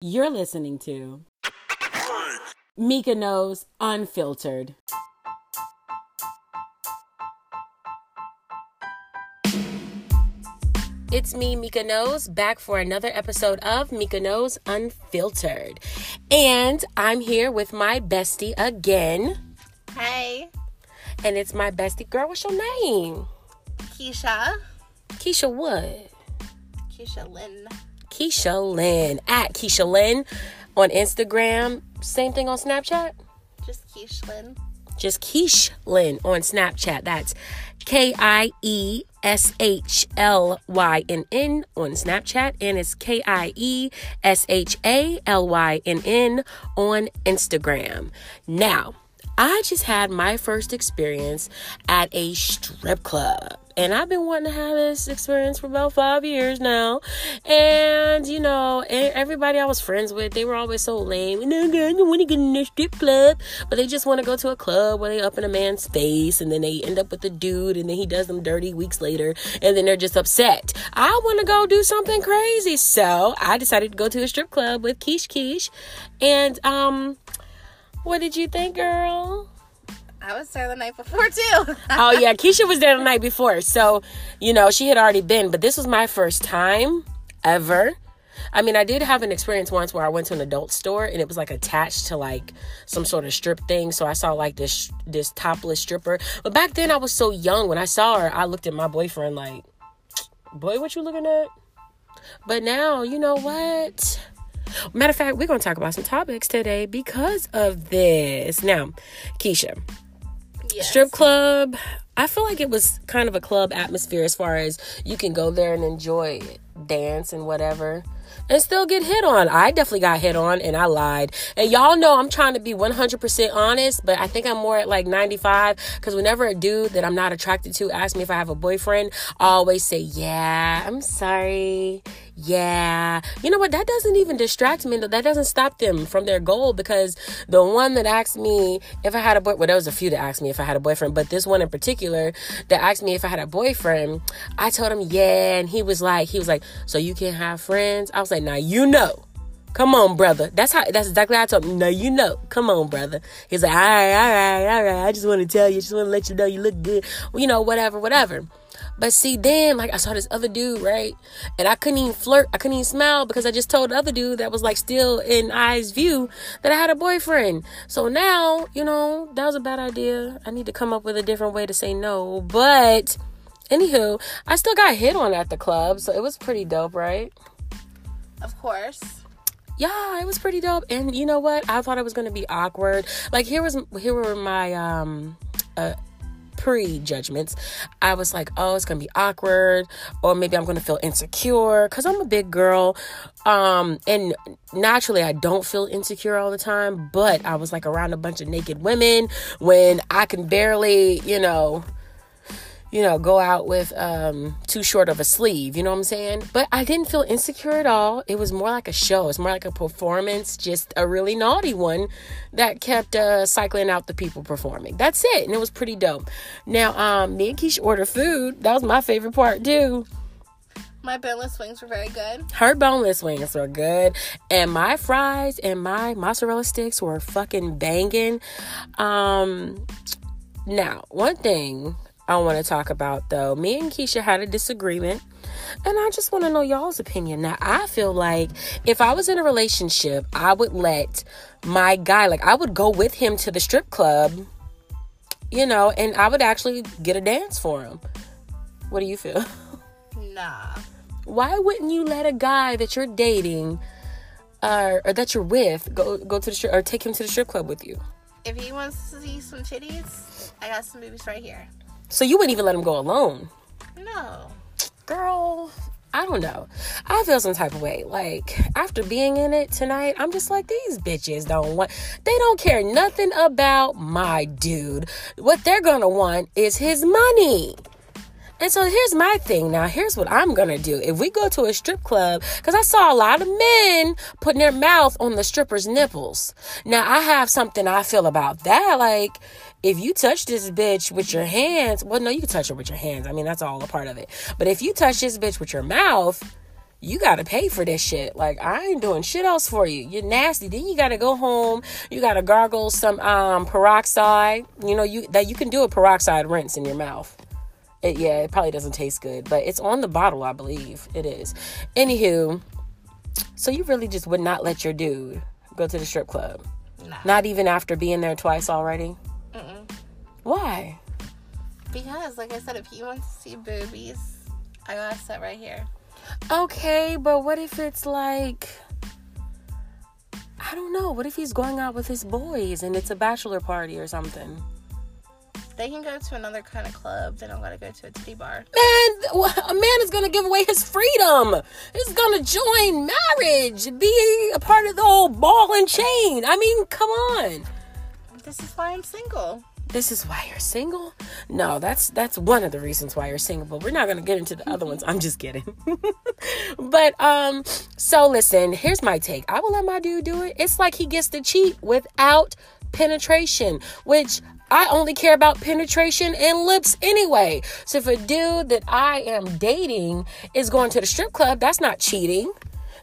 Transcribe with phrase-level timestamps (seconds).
[0.00, 1.24] You're listening to
[2.76, 4.76] Mika Knows Unfiltered.
[11.10, 15.80] It's me, Mika Knows, back for another episode of Mika Knows Unfiltered.
[16.30, 19.56] And I'm here with my bestie again.
[19.96, 20.48] Hey,
[21.24, 22.28] And it's my bestie girl.
[22.28, 23.26] What's your name?
[23.98, 24.58] Keisha.
[25.14, 26.12] Keisha what?
[26.96, 27.66] Keisha Lynn.
[28.18, 29.20] Keisha Lynn.
[29.28, 30.24] At Keisha Lynn
[30.76, 31.82] on Instagram.
[32.00, 33.12] Same thing on Snapchat?
[33.64, 34.56] Just Keish Lynn.
[34.98, 37.04] just Keish Lynn on Snapchat.
[37.04, 37.34] That's
[37.84, 43.52] K I E S H L Y N N on Snapchat, and it's K I
[43.54, 43.90] E
[44.24, 46.44] S H A L Y N N
[46.76, 48.10] on Instagram.
[48.46, 48.94] Now,
[49.36, 51.48] I just had my first experience
[51.88, 53.56] at a strip club.
[53.78, 57.00] And I've been wanting to have this experience for about five years now.
[57.44, 61.48] And, you know, everybody I was friends with, they were always so lame.
[61.48, 63.38] No, girl, don't want to get in a strip club.
[63.70, 65.86] But they just want to go to a club where they up in a man's
[65.86, 68.74] face and then they end up with the dude and then he does them dirty
[68.74, 70.72] weeks later and then they're just upset.
[70.94, 72.76] I want to go do something crazy.
[72.76, 75.70] So I decided to go to a strip club with Keish Keish.
[76.20, 77.16] And, um,
[78.02, 79.48] what did you think, girl?
[80.28, 81.74] I was there the night before too.
[81.90, 84.02] oh yeah, Keisha was there the night before, so
[84.42, 85.50] you know she had already been.
[85.50, 87.02] But this was my first time
[87.44, 87.94] ever.
[88.52, 91.06] I mean, I did have an experience once where I went to an adult store
[91.06, 92.52] and it was like attached to like
[92.84, 93.90] some sort of strip thing.
[93.90, 96.18] So I saw like this this topless stripper.
[96.42, 97.66] But back then I was so young.
[97.66, 99.64] When I saw her, I looked at my boyfriend like,
[100.52, 101.46] "Boy, what you looking at?"
[102.46, 104.20] But now, you know what?
[104.92, 108.62] Matter of fact, we're gonna talk about some topics today because of this.
[108.62, 108.90] Now,
[109.38, 109.80] Keisha,
[110.74, 110.88] yes.
[110.88, 111.76] strip club
[112.16, 115.32] i feel like it was kind of a club atmosphere as far as you can
[115.32, 118.04] go there and enjoy it, dance and whatever
[118.48, 119.48] and still get hit on.
[119.48, 121.34] I definitely got hit on and i lied.
[121.56, 124.88] And y'all know i'm trying to be 100% honest but i think i'm more at
[124.88, 128.34] like 95 because whenever a dude that i'm not attracted to asks me if i
[128.34, 132.02] have a boyfriend i always say yeah i'm sorry.
[132.40, 133.20] Yeah.
[133.42, 133.72] You know what?
[133.72, 134.96] That doesn't even distract me.
[134.96, 137.16] That doesn't stop them from their goal because
[137.48, 140.10] the one that asked me if i had a boy well there was a few
[140.10, 142.32] that asked me if i had a boyfriend but this one in particular
[142.68, 144.20] that asked me if i had a boyfriend
[144.56, 147.60] i told him yeah and he was like he was like so you can have
[147.60, 149.24] friends i was like now you know
[149.74, 150.50] Come on, brother.
[150.52, 150.82] That's how.
[150.90, 151.78] That's exactly how I told him.
[151.78, 152.40] No, you know.
[152.48, 153.20] Come on, brother.
[153.48, 155.06] He's like, all right, all right, all right.
[155.06, 155.76] I just want to tell you.
[155.76, 157.04] Just want to let you know you look good.
[157.32, 158.44] Well, you know, whatever, whatever.
[158.98, 161.14] But see, then like I saw this other dude, right?
[161.58, 162.48] And I couldn't even flirt.
[162.52, 165.20] I couldn't even smile because I just told the other dude that was like still
[165.20, 166.28] in eyes view
[166.62, 167.64] that I had a boyfriend.
[167.86, 170.40] So now, you know, that was a bad idea.
[170.44, 172.40] I need to come up with a different way to say no.
[172.40, 173.16] But
[173.70, 177.32] anywho, I still got hit on at the club, so it was pretty dope, right?
[178.42, 179.00] Of course.
[179.78, 180.84] yeah, it was pretty dope.
[180.90, 181.68] And you know what?
[181.70, 183.06] I thought it was gonna be awkward.
[183.32, 185.36] Like here was here were my um
[185.76, 185.94] uh
[186.56, 187.54] pre-judgments.
[188.02, 189.86] I was like, oh, it's gonna be awkward,
[190.22, 192.96] or maybe I'm gonna feel insecure because I'm a big girl.
[193.46, 194.34] Um, and
[194.72, 198.40] naturally I don't feel insecure all the time, but I was like around a bunch
[198.40, 199.28] of naked women
[199.60, 201.84] when I can barely, you know,
[202.90, 206.04] you know, go out with um too short of a sleeve, you know what I'm
[206.04, 206.42] saying?
[206.52, 208.22] But I didn't feel insecure at all.
[208.26, 209.28] It was more like a show.
[209.28, 212.08] It's more like a performance, just a really naughty one
[212.52, 214.96] that kept uh cycling out the people performing.
[214.96, 215.44] That's it.
[215.44, 216.30] And it was pretty dope.
[216.66, 218.62] Now, um, me and Keisha ordered food.
[218.62, 220.06] That was my favorite part too.
[221.02, 222.44] My boneless wings were very good.
[222.52, 224.16] Her boneless wings were good,
[224.50, 228.40] and my fries and my mozzarella sticks were fucking banging.
[228.98, 229.86] Um,
[230.66, 231.94] now, one thing
[232.28, 235.22] I want to talk about though, me and Keisha had a disagreement,
[235.86, 237.40] and I just want to know y'all's opinion.
[237.40, 238.50] Now, I feel like
[238.84, 241.24] if I was in a relationship, I would let
[241.64, 244.46] my guy, like, I would go with him to the strip club,
[245.50, 247.98] you know, and I would actually get a dance for him.
[248.90, 249.44] What do you feel?
[250.34, 250.76] Nah.
[251.24, 253.78] why wouldn't you let a guy that you're dating
[254.62, 257.28] uh, or that you're with go go to the strip or take him to the
[257.28, 257.98] strip club with you?
[258.44, 261.68] If he wants to see some titties, I got some boobies right here.
[262.08, 263.48] So you wouldn't even let him go alone,
[263.96, 264.50] No.
[265.06, 265.70] girl.
[266.14, 266.68] I don't know.
[267.06, 268.02] I feel some type of way.
[268.04, 271.90] Like after being in it tonight, I'm just like these bitches don't want.
[272.24, 275.08] They don't care nothing about my dude.
[275.36, 277.76] What they're gonna want is his money.
[278.60, 279.86] And so here's my thing now.
[279.86, 281.00] Here's what I'm gonna do.
[281.04, 284.58] If we go to a strip club, because I saw a lot of men putting
[284.58, 286.54] their mouth on the stripper's nipples.
[286.84, 288.96] Now I have something I feel about that.
[288.98, 289.38] Like,
[289.82, 292.88] if you touch this bitch with your hands, well, no, you can touch her with
[292.88, 293.26] your hands.
[293.26, 294.28] I mean, that's all a part of it.
[294.58, 296.42] But if you touch this bitch with your mouth,
[297.00, 298.34] you gotta pay for this shit.
[298.34, 300.08] Like I ain't doing shit else for you.
[300.08, 300.68] You're nasty.
[300.68, 301.82] Then you gotta go home.
[302.10, 304.66] You gotta gargle some um peroxide.
[304.84, 307.36] You know you that you can do a peroxide rinse in your mouth.
[308.02, 311.26] It, yeah, it probably doesn't taste good, but it's on the bottle, I believe it
[311.26, 311.54] is.
[311.96, 312.60] Anywho,
[313.56, 315.42] so you really just would not let your dude
[315.76, 316.64] go to the strip club?
[317.04, 317.16] Nah.
[317.24, 319.16] Not even after being there twice already?
[320.42, 320.98] Why?
[321.92, 324.36] Because, like I said, if he wants to see boobies,
[324.86, 325.86] I gotta sit right here.
[326.50, 328.68] Okay, but what if it's like
[330.70, 331.12] I don't know.
[331.12, 334.62] What if he's going out with his boys and it's a bachelor party or something?
[335.76, 337.38] They can go to another kind of club.
[337.38, 338.64] They don't gotta go to a titty bar.
[338.74, 341.62] Man, a man is gonna give away his freedom.
[341.94, 346.44] He's gonna join marriage, be a part of the whole ball and chain.
[346.44, 347.62] I mean, come on.
[348.44, 349.62] This is why I'm single.
[349.88, 351.14] This is why you're single?
[351.48, 354.36] No, that's that's one of the reasons why you're single, but we're not gonna get
[354.36, 355.02] into the other ones.
[355.06, 355.64] I'm just kidding.
[356.78, 357.64] but um,
[357.96, 359.44] so listen, here's my take.
[359.48, 360.56] I will let my dude do it.
[360.58, 362.54] It's like he gets to cheat without
[362.92, 367.62] penetration, which I only care about penetration and lips anyway.
[367.86, 371.80] So if a dude that I am dating is going to the strip club, that's
[371.80, 372.52] not cheating.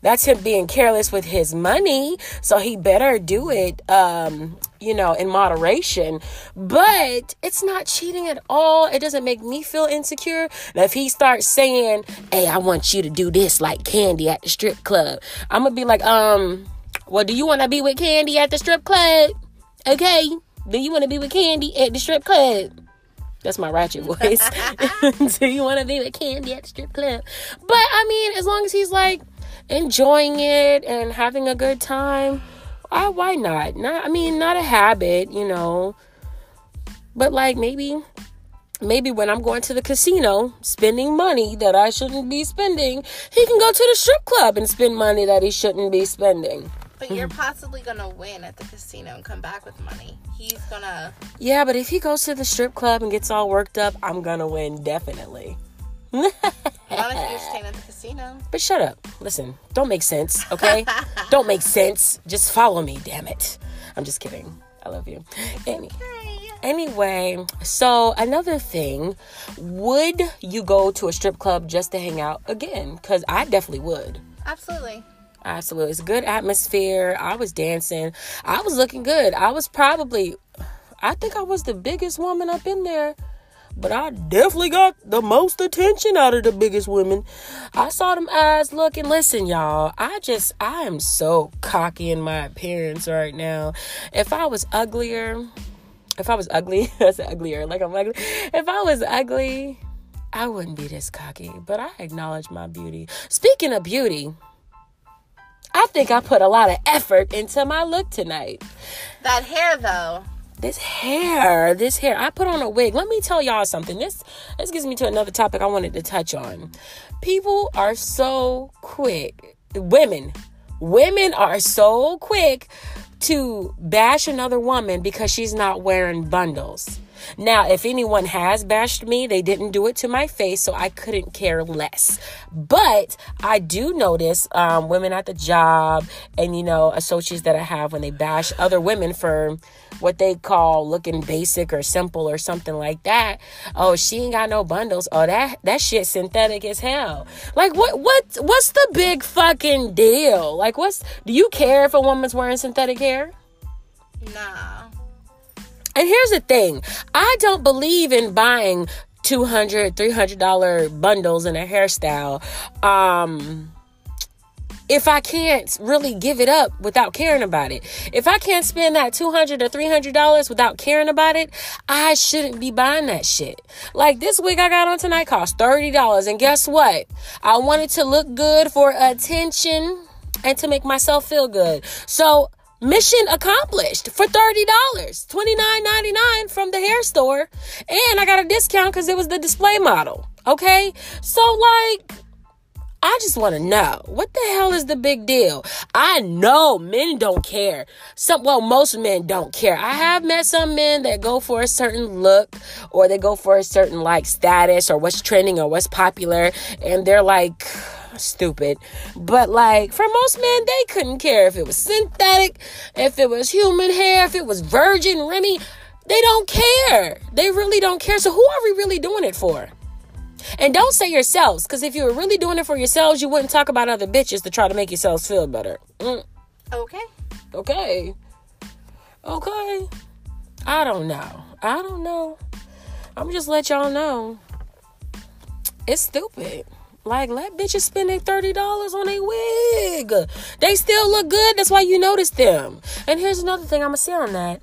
[0.06, 2.18] That's him being careless with his money.
[2.42, 6.20] So he better do it, um, you know, in moderation.
[6.56, 8.86] But it's not cheating at all.
[8.86, 10.48] It doesn't make me feel insecure.
[10.76, 14.44] Now, if he starts saying, hey, I want you to do this like Candy at
[14.44, 16.68] the strip club, I'm going to be like, um,
[17.08, 19.32] well, do you want to be with Candy at the strip club?
[19.88, 20.30] Okay.
[20.70, 22.80] Do you want to be with Candy at the strip club?
[23.42, 25.38] That's my ratchet voice.
[25.40, 27.22] Do you want to be with Candy at the strip club?
[27.60, 29.22] But I mean, as long as he's like
[29.70, 32.42] enjoying it and having a good time,
[32.90, 33.76] why why not?
[33.76, 35.96] Not I mean, not a habit, you know.
[37.16, 37.98] But like maybe
[38.82, 43.46] maybe when I'm going to the casino spending money that I shouldn't be spending, he
[43.46, 46.72] can go to the strip club and spend money that he shouldn't be spending.
[46.98, 50.18] But you're possibly gonna win at the casino and come back with money.
[50.38, 51.14] He's gonna.
[51.40, 54.22] Yeah, but if he goes to the strip club and gets all worked up, I'm
[54.22, 55.58] gonna win definitely.
[56.14, 56.32] Not
[56.90, 57.82] if you're staying at the
[58.52, 59.08] But shut up.
[59.20, 60.86] Listen, don't make sense, okay?
[61.30, 62.20] don't make sense.
[62.28, 63.58] Just follow me, damn it.
[63.96, 64.62] I'm just kidding.
[64.86, 65.24] I love you.
[65.66, 65.90] Any-
[66.62, 69.16] anyway, so another thing,
[69.58, 72.96] would you go to a strip club just to hang out again?
[72.96, 74.20] Because I definitely would.
[74.46, 75.04] Absolutely.
[75.44, 75.92] Absolutely.
[75.92, 77.16] It's a good atmosphere.
[77.20, 78.14] I was dancing.
[78.44, 79.34] I was looking good.
[79.34, 80.36] I was probably,
[81.02, 83.16] I think I was the biggest woman up in there.
[83.78, 87.26] But I definitely got the most attention out of the biggest women.
[87.74, 89.10] I saw them eyes looking.
[89.10, 93.74] Listen, y'all, I just, I am so cocky in my appearance right now.
[94.14, 95.46] If I was uglier,
[96.18, 98.14] if I was ugly, said uglier, like I'm ugly.
[98.16, 99.80] If I was ugly,
[100.32, 101.52] I wouldn't be this cocky.
[101.66, 103.10] But I acknowledge my beauty.
[103.28, 104.34] Speaking of beauty,
[105.74, 108.64] I think I put a lot of effort into my look tonight.
[109.24, 110.24] That hair, though.
[110.60, 112.18] This hair, this hair.
[112.18, 112.96] I put on a wig.
[112.96, 114.00] Let me tell y'all something.
[114.00, 114.24] This
[114.58, 116.72] this gets me to another topic I wanted to touch on.
[117.22, 119.58] People are so quick.
[119.76, 120.32] Women,
[120.80, 122.70] women are so quick
[123.22, 127.00] to bash another woman because she's not wearing bundles.
[127.38, 130.90] Now, if anyone has bashed me, they didn't do it to my face, so I
[130.90, 132.20] couldn't care less.
[132.52, 136.06] But I do notice um, women at the job
[136.38, 139.58] and, you know, associates that I have when they bash other women for
[140.00, 143.40] what they call looking basic or simple or something like that.
[143.76, 145.08] Oh, she ain't got no bundles.
[145.12, 147.28] Oh, that that shit synthetic as hell.
[147.56, 150.56] Like what what what's the big fucking deal?
[150.56, 153.32] Like what's do you care if a woman's wearing synthetic hair?
[154.34, 154.85] Nah.
[155.96, 156.82] And here's the thing
[157.14, 158.88] I don't believe in buying
[159.24, 162.44] $200, $300 bundles in a hairstyle.
[162.84, 163.72] Um,
[164.88, 167.84] if I can't really give it up without caring about it,
[168.14, 171.50] if I can't spend that $200 or $300 without caring about it,
[171.90, 173.62] I shouldn't be buying that shit.
[173.94, 176.28] Like this wig I got on tonight cost $30.
[176.28, 177.06] And guess what?
[177.42, 180.06] I wanted to look good for attention
[180.44, 181.84] and to make myself feel good.
[182.06, 182.50] So
[182.82, 184.66] mission accomplished for $30
[185.28, 187.50] $29.99 from the hair store
[187.88, 190.92] and i got a discount because it was the display model okay
[191.22, 191.42] so
[191.90, 192.26] like
[193.08, 195.64] I just want to know what the hell is the big deal?
[195.94, 197.86] I know men don't care.
[198.16, 199.78] Some well, most men don't care.
[199.78, 202.56] I have met some men that go for a certain look
[202.90, 206.50] or they go for a certain like status or what's trending or what's popular
[206.82, 207.68] and they're like
[208.18, 208.78] stupid.
[209.16, 212.60] But like for most men, they couldn't care if it was synthetic,
[212.96, 215.60] if it was human hair, if it was virgin Remy.
[216.08, 217.20] They don't care.
[217.34, 218.20] They really don't care.
[218.20, 219.70] So who are we really doing it for?
[220.60, 223.50] And don't say yourselves, because if you were really doing it for yourselves, you wouldn't
[223.50, 225.80] talk about other bitches to try to make yourselves feel better.
[226.00, 226.24] Mm,
[226.74, 227.02] Okay.
[227.56, 228.14] okay.
[229.26, 229.88] Okay.
[230.68, 231.44] I don't know.
[231.64, 232.38] I don't know.
[233.18, 234.38] I'm just let y'all know.
[235.88, 236.66] It's stupid.
[237.08, 238.56] Like, let bitches spend their $30
[238.96, 240.30] on a wig.
[240.60, 241.56] They still look good.
[241.56, 242.82] That's why you notice them.
[243.08, 244.60] And here's another thing I'm going to say on that.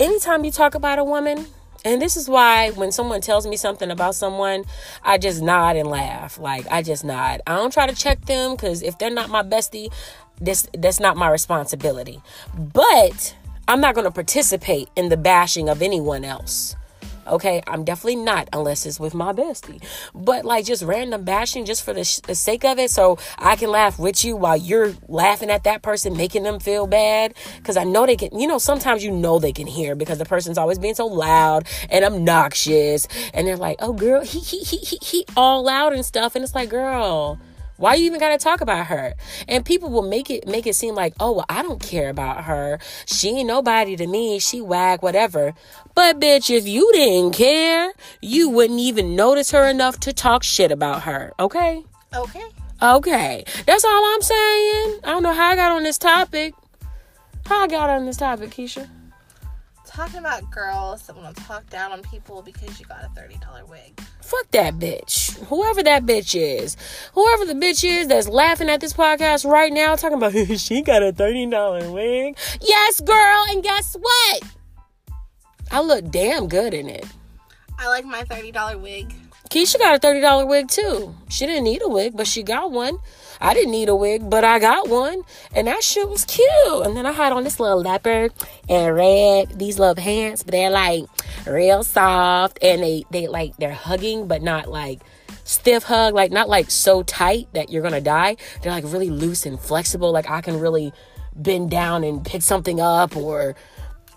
[0.00, 1.46] Anytime you talk about a woman,
[1.84, 4.64] and this is why when someone tells me something about someone,
[5.04, 6.40] I just nod and laugh.
[6.40, 7.40] Like, I just nod.
[7.46, 9.92] I don't try to check them because if they're not my bestie,
[10.40, 12.20] this that's not my responsibility.
[12.52, 13.36] But
[13.68, 16.74] I'm not going to participate in the bashing of anyone else.
[17.26, 19.82] Okay, I'm definitely not unless it's with my bestie.
[20.14, 23.56] But like just random bashing just for the, sh- the sake of it, so I
[23.56, 27.34] can laugh with you while you're laughing at that person, making them feel bad.
[27.56, 30.24] Because I know they can, you know, sometimes you know they can hear because the
[30.24, 33.08] person's always being so loud and obnoxious.
[33.32, 36.34] And they're like, oh, girl, he, he, he, he, he, all loud and stuff.
[36.34, 37.38] And it's like, girl.
[37.76, 39.14] Why you even gotta talk about her?
[39.48, 42.44] And people will make it make it seem like, oh well, I don't care about
[42.44, 42.78] her.
[43.06, 44.38] She ain't nobody to me.
[44.38, 45.54] She wag whatever.
[45.94, 50.70] But bitch, if you didn't care, you wouldn't even notice her enough to talk shit
[50.70, 51.32] about her.
[51.38, 51.84] Okay?
[52.14, 52.44] Okay.
[52.80, 53.44] Okay.
[53.66, 55.00] That's all I'm saying.
[55.04, 56.54] I don't know how I got on this topic.
[57.46, 58.88] How I got on this topic, Keisha?
[59.94, 63.68] Talking about girls that want to talk down on people because you got a $30
[63.68, 64.00] wig.
[64.22, 65.38] Fuck that bitch.
[65.44, 66.76] Whoever that bitch is.
[67.12, 71.04] Whoever the bitch is that's laughing at this podcast right now talking about she got
[71.04, 72.36] a $30 wig.
[72.60, 74.42] Yes, girl, and guess what?
[75.70, 77.06] I look damn good in it.
[77.78, 79.14] I like my $30 wig.
[79.48, 81.14] Keisha got a $30 wig too.
[81.28, 82.98] She didn't need a wig, but she got one.
[83.44, 85.22] I didn't need a wig, but I got one.
[85.54, 86.86] And that shit was cute.
[86.86, 88.32] And then I had on this little leopard
[88.70, 91.04] and red, these little pants, but they're like
[91.46, 95.02] real soft and they, they like, they're hugging, but not like
[95.44, 98.36] stiff hug, like not like so tight that you're gonna die.
[98.62, 100.10] They're like really loose and flexible.
[100.10, 100.94] Like I can really
[101.36, 103.54] bend down and pick something up or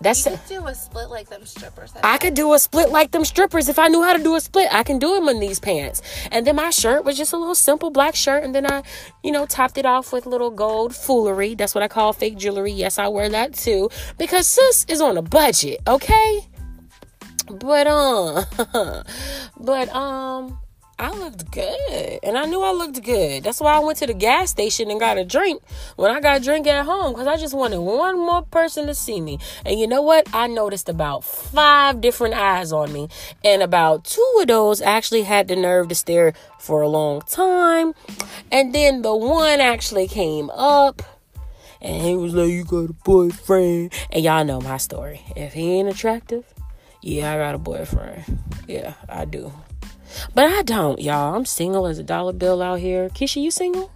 [0.00, 1.92] that's You could do a split like them strippers.
[1.92, 2.04] have.
[2.04, 3.68] I could do a split like them strippers.
[3.68, 6.02] If I knew how to do a split, I can do them in these pants.
[6.30, 8.44] And then my shirt was just a little simple black shirt.
[8.44, 8.82] And then I,
[9.22, 11.54] you know, topped it off with little gold foolery.
[11.54, 12.72] That's what I call fake jewelry.
[12.72, 13.90] Yes, I wear that too.
[14.18, 16.40] Because sis is on a budget, okay?
[17.50, 18.44] But, um,
[19.58, 20.58] but, um,
[21.00, 22.18] I looked good.
[22.24, 23.44] And I knew I looked good.
[23.44, 25.62] That's why I went to the gas station and got a drink
[25.94, 28.94] when I got a drink at home because I just wanted one more person to
[28.94, 29.38] see me.
[29.64, 30.26] And you know what?
[30.34, 33.08] I noticed about five different eyes on me.
[33.44, 37.94] And about two of those actually had the nerve to stare for a long time.
[38.50, 41.02] And then the one actually came up.
[41.80, 43.92] And he was like, You got a boyfriend.
[44.10, 45.22] And y'all know my story.
[45.36, 46.44] If he ain't attractive,
[47.02, 48.24] yeah, I got a boyfriend.
[48.66, 49.52] Yeah, I do.
[50.34, 51.34] But I don't, y'all.
[51.34, 53.08] I'm single as a dollar bill out here.
[53.08, 53.90] Keisha, you single?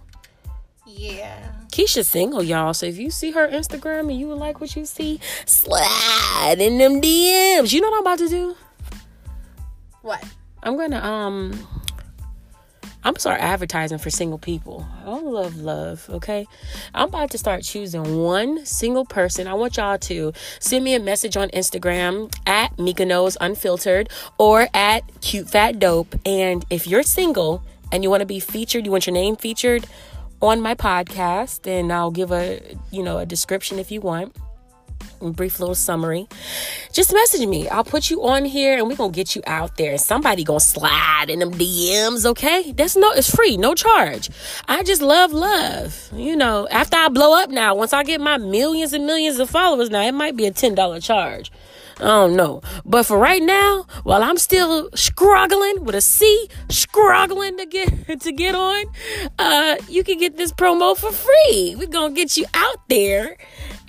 [0.85, 1.51] Yeah.
[1.71, 2.73] Keisha's single, y'all.
[2.73, 6.77] So if you see her Instagram and you would like what you see, slide in
[6.77, 7.73] them DMs.
[7.73, 8.55] You know what I'm about to do?
[10.01, 10.23] What?
[10.61, 11.67] I'm gonna um
[13.05, 14.87] I'm start advertising for single people.
[15.05, 16.47] I love love, okay?
[16.93, 19.45] I'm about to start choosing one single person.
[19.45, 24.67] I want y'all to send me a message on Instagram at Mika Knows Unfiltered or
[24.73, 26.15] at Cute Fat Dope.
[26.25, 29.85] And if you're single and you want to be featured, you want your name featured
[30.41, 34.33] on my podcast, then I'll give a you know a description if you want
[35.31, 36.27] brief little summary,
[36.91, 37.67] just message me.
[37.69, 39.91] I'll put you on here and we're gonna get you out there.
[39.91, 42.71] And somebody gonna slide in them DMs, okay?
[42.73, 44.29] That's no it's free, no charge.
[44.67, 46.09] I just love love.
[46.13, 49.49] You know, after I blow up now, once I get my millions and millions of
[49.49, 51.51] followers now, it might be a $10 charge.
[51.99, 52.61] I don't know.
[52.85, 58.31] But for right now, while I'm still struggling with a C, struggling to get to
[58.31, 58.85] get on,
[59.37, 61.75] uh, you can get this promo for free.
[61.77, 63.37] We're gonna get you out there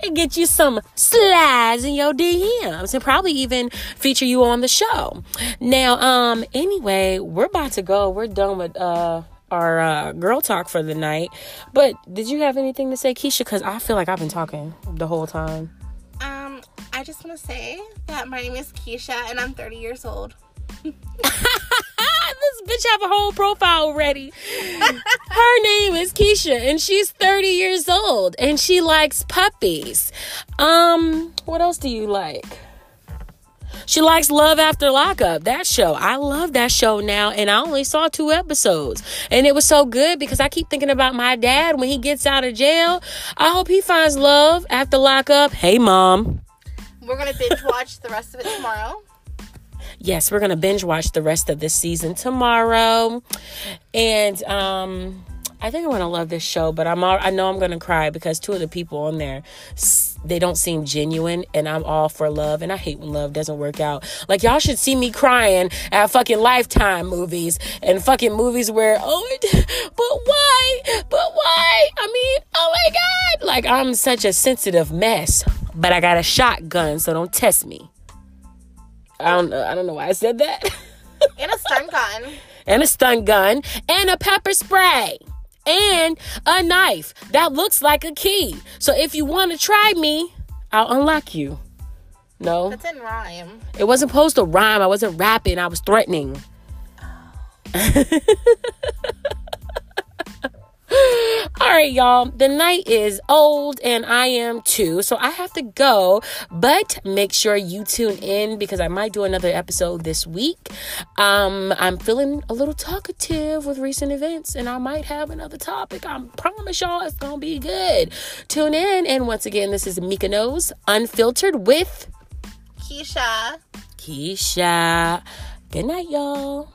[0.03, 4.67] and get you some slides in your DMs and probably even feature you on the
[4.67, 5.23] show.
[5.59, 8.09] Now, um, anyway, we're about to go.
[8.09, 11.29] We're done with uh our uh, girl talk for the night.
[11.73, 13.39] But did you have anything to say, Keisha?
[13.39, 15.69] Because I feel like I've been talking the whole time.
[16.21, 16.61] Um,
[16.93, 20.35] I just want to say that my name is Keisha and I'm 30 years old.
[22.65, 24.31] bitch have a whole profile ready.
[24.79, 30.11] Her name is Keisha and she's 30 years old and she likes puppies.
[30.59, 32.59] Um, what else do you like?
[33.85, 35.93] She likes Love After Lockup, that show.
[35.93, 39.03] I love that show now, and I only saw two episodes.
[39.29, 42.25] And it was so good because I keep thinking about my dad when he gets
[42.25, 43.03] out of jail.
[43.37, 45.51] I hope he finds love after lockup.
[45.51, 46.41] Hey, mom.
[47.01, 49.03] We're gonna binge watch the rest of it tomorrow.
[50.05, 53.23] Yes, we're gonna binge watch the rest of this season tomorrow,
[53.93, 55.23] and um,
[55.61, 56.71] I think I'm gonna love this show.
[56.71, 59.43] But I'm all, I know I'm gonna cry because two of the people on there
[60.23, 63.57] they don't seem genuine, and I'm all for love, and I hate when love doesn't
[63.57, 64.03] work out.
[64.29, 69.37] Like y'all should see me crying at fucking Lifetime movies and fucking movies where oh,
[69.43, 71.89] but why, but why?
[71.97, 75.43] I mean, oh my god, like I'm such a sensitive mess,
[75.73, 77.89] but I got a shotgun, so don't test me.
[79.19, 79.63] I don't know.
[79.63, 80.63] I don't know why I said that.
[81.39, 82.23] and a stun gun.
[82.67, 85.17] and a stun gun and a pepper spray
[85.65, 88.55] and a knife that looks like a key.
[88.79, 90.33] So if you want to try me,
[90.71, 91.59] I'll unlock you.
[92.39, 92.69] No.
[92.69, 93.61] That's in rhyme.
[93.79, 94.81] It wasn't supposed to rhyme.
[94.81, 95.57] I wasn't rapping.
[95.57, 96.41] I was threatening.
[97.01, 97.31] Oh.
[101.75, 102.27] Right, y'all.
[102.27, 105.01] The night is old and I am too.
[105.01, 106.21] So I have to go.
[106.49, 110.69] But make sure you tune in because I might do another episode this week.
[111.17, 116.05] Um, I'm feeling a little talkative with recent events and I might have another topic.
[116.05, 118.13] I promise y'all it's going to be good.
[118.47, 119.05] Tune in.
[119.05, 122.09] And once again, this is Mika Knows Unfiltered with
[122.79, 123.57] Keisha.
[123.97, 125.21] Keisha.
[125.71, 126.74] Good night, y'all.